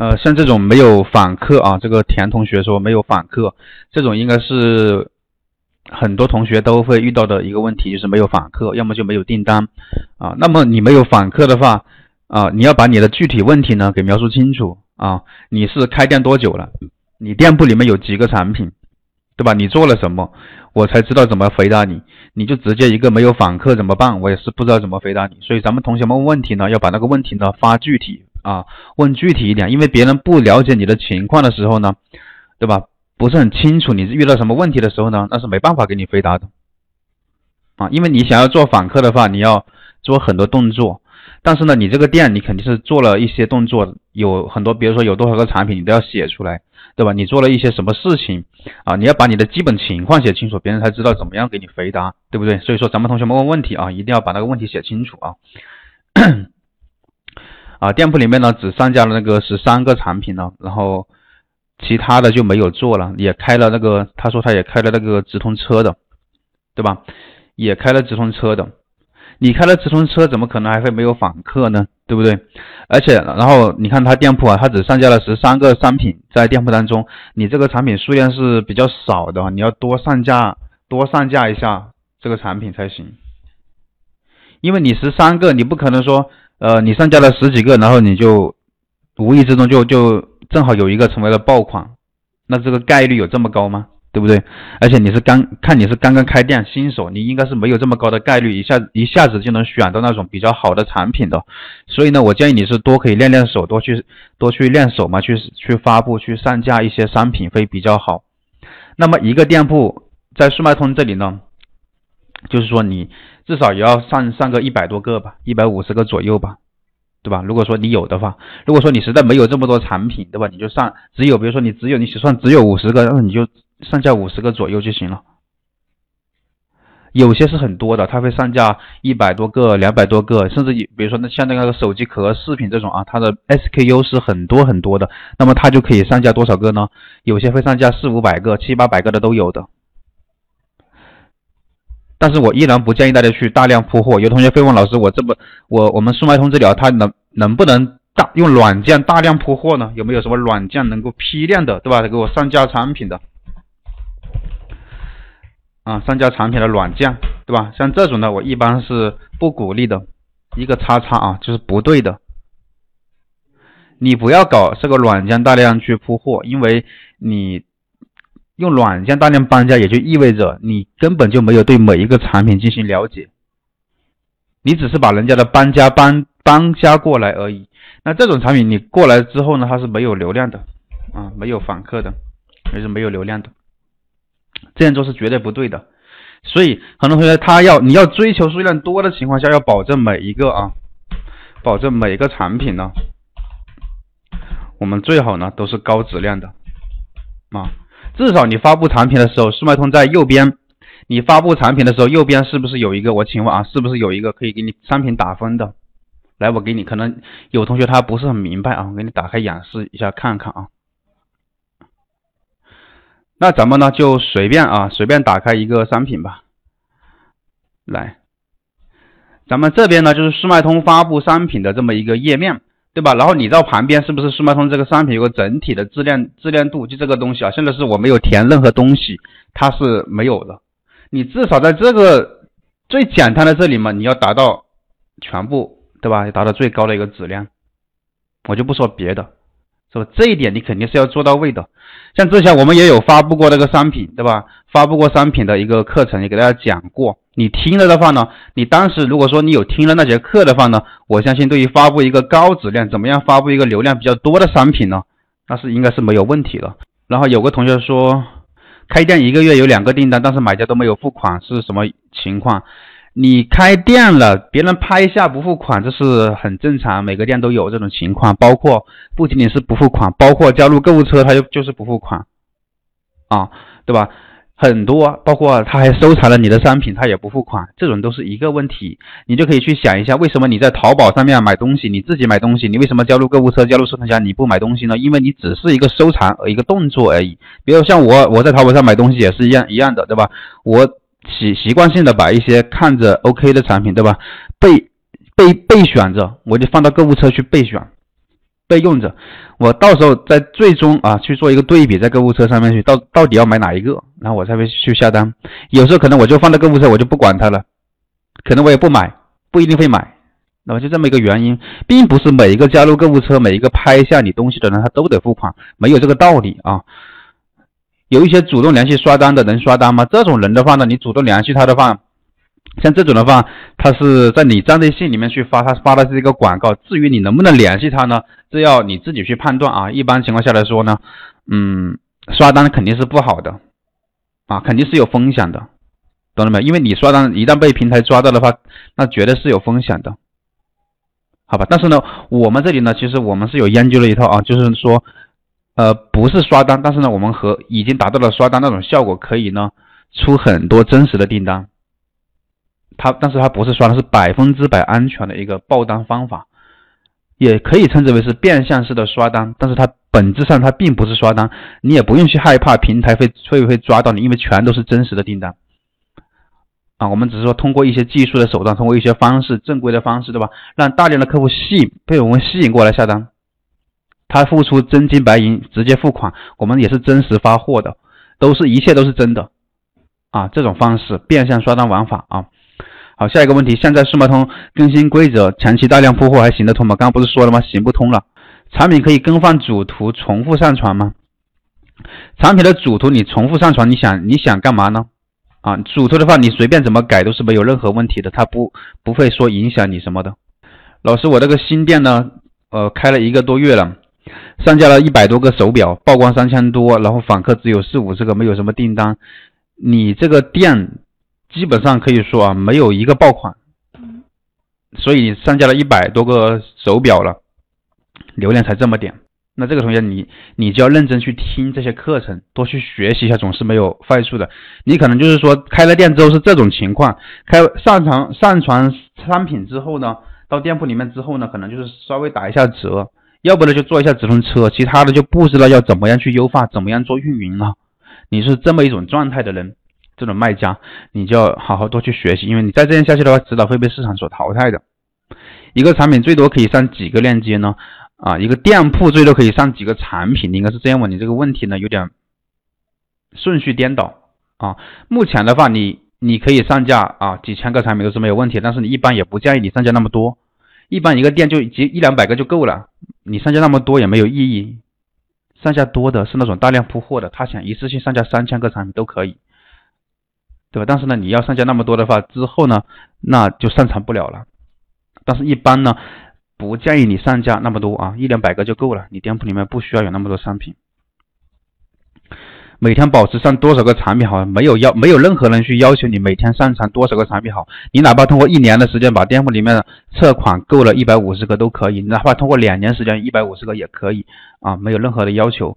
[0.00, 3.54] 呃，像这种没有访客啊，这个田同学说没有访客，
[3.92, 5.10] 这种应该是
[5.90, 9.68] 很多同学都会遇到的一个问题，就是没有访客，要么就没有订单
[10.16, 10.34] 啊。
[10.38, 11.84] 那么你没有访客的话
[12.28, 15.20] 啊，你要把你的具体问题呢给描述清楚啊。
[15.50, 16.70] 你是开店多久了？
[17.18, 18.72] 你店铺里面有几个产品，
[19.36, 19.52] 对吧？
[19.52, 20.32] 你做了什么？
[20.72, 22.00] 我才知道怎么回答你。
[22.32, 24.22] 你就直接一个没有访客怎么办？
[24.22, 25.36] 我也是不知道怎么回答你。
[25.42, 28.22] 所以咱们同学们问问题呢，要把那个问题呢发具体。
[28.42, 28.66] 啊，
[28.96, 31.94] 问具体一点，因为别人不了解你的情况的时候呢，
[32.58, 32.84] 对吧？
[33.16, 36.48] 不是很清楚你遇到什么问题的时候呢，那是没办法给你回答的。
[37.76, 39.66] 啊，因为你想要做访客的话，你要
[40.02, 41.02] 做很多动作，
[41.42, 46.62] 但是呢，你这个店你肯定是做了一些动作，有很多，比如说有多少个产品，你都要写出来，
[46.96, 47.12] 对吧？
[47.12, 48.44] 你做了一些什么事情
[48.84, 48.96] 啊？
[48.96, 52.58] 你要把你的基本情况写清楚，别人才知道怎么样给你回答，对不对？
[52.60, 55.34] 所以说，咱们同学们问问题啊，一定要把那个问题写清楚啊。
[57.80, 61.08] 啊，店铺里面呢只上架了那个十三个产品呢，然后
[61.78, 65.96] 其他的就没有做了，也开了那个，他说他也开了那个直通车的，
[66.74, 66.98] 对吧？
[67.56, 68.68] 也开了直通车的，
[69.38, 71.86] 你开了直通车，怎么可能还会没有访客呢？
[72.06, 72.38] 对不对？
[72.86, 83.14] 而且，然后你看他店铺啊，他只上架了十三个商品在店铺当中，你这个产品数量是比较少的，你要多上架多上架一下这个产品才行，
[84.60, 86.30] 因为你十三个，你不可能说。
[86.60, 88.54] 呃，你上架了十几个，然后你就
[89.16, 91.90] 无意之中就就正好有一个成为了爆款，
[92.46, 93.86] 那这个概率有这么高吗？
[94.12, 94.42] 对不对？
[94.80, 101.44] 而且你是刚看你是刚刚开店新手，你应该是没有这么高的概率一下一下子就能选到那种比较好的产品的。
[101.86, 104.04] 所以呢，我建议你是多可以练练手，多去
[104.36, 108.24] 多去练手嘛，去去发布去上架一些商品会比较好。
[108.96, 110.02] 那么一个店铺
[110.36, 111.38] 在速卖通这里呢，
[112.48, 113.10] 就是说你。
[113.46, 116.58] 至少也要上上个一百多个吧，一百五十个左右吧，
[117.20, 117.42] 对吧？
[117.42, 120.46] 如果说你有的话，如果说你实在没有这么多产品，对吧？
[120.46, 123.48] 你就上只有，比如说你只有你算只有五十个，那你就
[123.80, 125.22] 上架五十个左右就行了。
[127.10, 136.86] 有些是很多的，它会上架一百多个、两百多个，甚至比如说那像那个手机壳饰品这种啊，它的 SKU 是很多很多的，那么它就可以上架多少个呢？
[137.24, 139.66] 有些会上架四五百个、七八百个的都有的。
[142.22, 144.20] 但是我依然不建议大家去大量铺货。
[144.20, 145.34] 有同学会问老师，我这么
[145.68, 149.90] 我我们速卖通这里啊，它能能不能大用软件大量铺货呢？
[149.94, 152.02] 有没有什么软件能够批量的，对吧？
[152.02, 153.22] 给我上架产品的
[155.82, 157.16] 啊，上架产品的软件，
[157.46, 157.72] 对吧？
[157.74, 160.02] 像这种呢，我一般是不鼓励的，
[160.56, 162.20] 一个叉叉啊，就是不对的。
[163.98, 166.84] 你不要搞这个软件大量去铺货，因为
[167.18, 167.62] 你。
[168.60, 173.30] 用软件大量搬家，也就意味着你根本就没有对每一个产品进行了解，
[174.62, 177.68] 你只是把人家的搬家搬搬家过来而已。
[178.04, 180.58] 那这种产品你过来之后呢，它是没有流量的
[181.14, 182.12] 啊，没有访客的，
[182.74, 183.48] 也是没有流量的。
[184.74, 185.86] 这样做是绝对不对的。
[186.42, 190.72] 所以很多同学他要你要追求数量多的情况下，要保证每一个啊，
[191.62, 192.90] 保证每一个产品呢，
[194.78, 196.48] 我们最好呢都是高质量的
[197.52, 197.72] 啊。
[198.16, 200.56] 至少你发布产品的时候，速卖通在右边。
[201.06, 203.14] 你发布产品的时候，右边是不是有一个？
[203.14, 205.74] 我请问啊，是不是有一个可以给你商品打分的？
[206.38, 210.68] 来，我给你，可能有同学他不是很明白啊，我给你打开演示一下看看啊。
[213.38, 216.42] 那咱们呢就随便啊，随便打开一个商品吧。
[217.84, 218.18] 来，
[219.48, 222.60] 咱们这边呢就是速卖通发布商品的这么一个页面。
[222.92, 223.14] 对吧？
[223.14, 226.88] 然后你到旁边是不是速卖通这个商品有个整体的质量质量度？
[226.88, 229.16] 就这个东西啊，现在是我没有填任何东西，
[229.54, 230.60] 它是没有的。
[231.10, 232.48] 你至少在这个
[232.88, 234.64] 最简单的这里嘛，你要达到
[235.20, 236.26] 全部，对吧？
[236.26, 237.46] 要达到最高的一个质量。
[238.48, 239.30] 我就不说别的，
[239.92, 240.10] 是吧？
[240.16, 241.68] 这一点你肯定是要做到位的。
[242.16, 244.46] 像之前我们也有发布过那个商品，对吧？
[244.72, 247.19] 发布过商品的一个课程，也给大家讲过。
[247.40, 255.04] 你听了的话呢，你当时如果说你有听了那节课的话呢，我相信对于发布一个高质量，怎么样发布一个流量比较多的商品呢，
[255.48, 256.76] 那是应该是没有问题的。
[257.08, 258.22] 然后有个同学说，
[258.88, 262.62] 开店一个月有两个订单，但是买家都没有付款，是什么情况？
[263.14, 268.84] 你开店了，别人拍下不付款，这是很正常，每个店都有这种情况，包括
[269.16, 272.26] 不仅仅是不付款，包括加入购物车他就就是不付款，
[273.28, 273.48] 啊，
[273.86, 274.10] 对吧？
[274.62, 278.98] 很多，包括他还收藏了你的商品，他也不付款，这种都是一个问题。
[279.24, 284.98] 你就可以去想一下，为什么你在淘宝上面买东西，你自己买东西，你为什么加入购物车、加入收藏夹你不买东西呢？
[284.98, 287.38] 因为你只是一个收藏一个动作而已。
[287.64, 290.28] 比如像我，我在淘宝上买东西也是一样一样的，对吧？
[290.62, 290.86] 我
[291.38, 294.18] 习习惯性的把一些看着 OK 的产品，对吧？
[294.58, 294.90] 备
[295.34, 297.80] 备备选着，我就放到购物车去备选。
[298.70, 299.12] 备用着，
[299.58, 305.34] 我到时候在最终啊去做一个对比，在购物车上面去到到底要买哪一个，然后我才会去下单。
[305.70, 307.64] 有时候可能我就放在购物车，我就不管它了，
[308.44, 309.12] 可能我也不买，
[309.50, 310.14] 不一定会买。
[310.62, 311.58] 那么就这么一个原因，
[311.88, 316.80] 并不是每一个加入购物车、每一个拍下你东西的人他都得付款，没有这个道理啊。
[318.08, 320.04] 有一些主动联系刷单的能刷单吗？
[320.04, 321.98] 这种人的话呢，你主动联系他的话。
[322.82, 323.44] 像这种的话，
[323.76, 326.74] 他是在你站内信里面去发，他发的是一个广告。
[326.74, 328.22] 至于你能不能联系他呢？
[328.50, 329.90] 这要你自己去判断啊。
[329.90, 330.98] 一般情况下来说呢，
[331.50, 331.98] 嗯，
[332.32, 333.60] 刷单肯定是不好的
[334.46, 335.68] 啊，肯定是有风险的，
[336.34, 336.66] 懂了没有？
[336.66, 338.52] 因为你刷单一旦被平台抓到的话，
[338.96, 340.16] 那绝对是有风险的，
[341.46, 341.66] 好吧？
[341.68, 345.04] 但是呢，我们这里呢，其实我们是有研究了一套啊，就是说，
[345.76, 349.70] 呃，不是刷单，但是呢，我们和已经达到了刷单那种效果，可以呢
[350.12, 351.68] 出很多真实的订单。
[353.02, 356.46] 它，但是它不是刷单，是百分之百安全的一个爆单方法，
[357.38, 359.54] 也可以称之为是变相式的刷单。
[359.58, 361.50] 但是它本质上它并不是刷单，
[361.80, 365.54] 你也不用去害怕平台会会不会抓到你，因为全都是真实的订单。
[366.98, 370.50] 啊，我们只是说通过一些技术的手段，通过一些方式，正规的方式，对吧？
[370.76, 373.28] 让大量的客户吸引，被我们吸引过来下单，
[374.28, 377.96] 他付出真金白银直接付款，我们也是真实发货的，
[378.38, 379.50] 都是一切都是真的。
[380.30, 382.44] 啊，这种方式变相刷单玩法啊。
[383.20, 386.96] 好，下一个问题，现在数脉通更新规则，前期大量铺货还行得通吗？
[386.96, 387.60] 刚刚不是说了吗？
[387.60, 388.24] 行不通了。
[388.72, 391.12] 产品可以更换主图，重复上传吗？
[392.38, 395.04] 产品的主图你重复上传，你想你想干嘛呢？
[395.60, 398.72] 啊，主图的话你随便怎么改都是没有任何问题的，它不
[399.04, 400.32] 不会说影响你什么的。
[401.02, 402.30] 老师，我这个新店呢，
[402.70, 403.96] 呃，开了一个多月了，
[404.64, 409.18] 上架了一百多个手表，曝光三千多，然后访客只有四五十个，没有什么订单。
[409.76, 410.92] 你这个店？
[411.52, 413.54] 基本上可以说啊，没有一个爆款，
[414.96, 417.42] 所以上架了一百多个手表了，
[418.34, 419.14] 流量才这么点。
[419.56, 424.48] 那这个同学，你你就要认真去听这些课程，多去学习一下，总是没有坏处的。
[424.84, 428.94] 你可能就是说开了店之后是这种情况，开上传上传
[429.26, 430.16] 商品之后呢，
[430.48, 433.10] 到店铺里面之后呢，可能就是稍微打一下折，
[433.42, 437.74] 要不呢就做一下直通车，其他的就不知道要怎么样去优化，怎么样做运营了。
[438.30, 439.74] 你是这么一种状态的人。
[440.20, 440.78] 这种卖家，
[441.12, 444.82] 你就要好好多去学习，因为你再这样下去的话，迟早会被市场所淘汰的。
[445.72, 447.74] 一个产品最多可以上几个链接呢？
[448.16, 450.52] 啊，一个店铺最多可以上几个产品？
[450.52, 451.10] 你应该是这样问。
[451.10, 452.10] 你这个问题呢，有点
[453.34, 454.18] 顺序颠倒
[454.58, 454.76] 啊。
[455.08, 460.36] 目前的话，你你可以上架啊，几千个产品都是没有问题，但是你一般也不建议你上架那么多，
[460.90, 462.88] 一般一个店就几一两百个就够了。
[463.22, 464.78] 你上架那么多也没有意义。
[465.62, 469.36] 上架多的是那种大量铺货的，他想一次性上架三千个产品都可以。
[470.72, 470.84] 对吧？
[470.86, 472.82] 但是呢，你要上架那么多的话，之后呢，
[473.20, 474.44] 那就上传不了了。
[475.24, 475.96] 但是，一般呢，
[476.56, 479.06] 不建议你上架那么多啊，一两百个就够了。
[479.10, 480.74] 你店铺里面不需要有那么多商品。
[482.82, 484.42] 每天保持上多少个产品好？
[484.46, 487.68] 没有要，没有任何人去要求你每天上传多少个产品好。
[487.92, 489.84] 你哪怕通过一年的时间把店铺里面的
[490.14, 494.24] 测款够了一百五十个都可以，哪怕通过两年时间一百五十个也可以
[494.60, 495.76] 啊，没有任何的要求。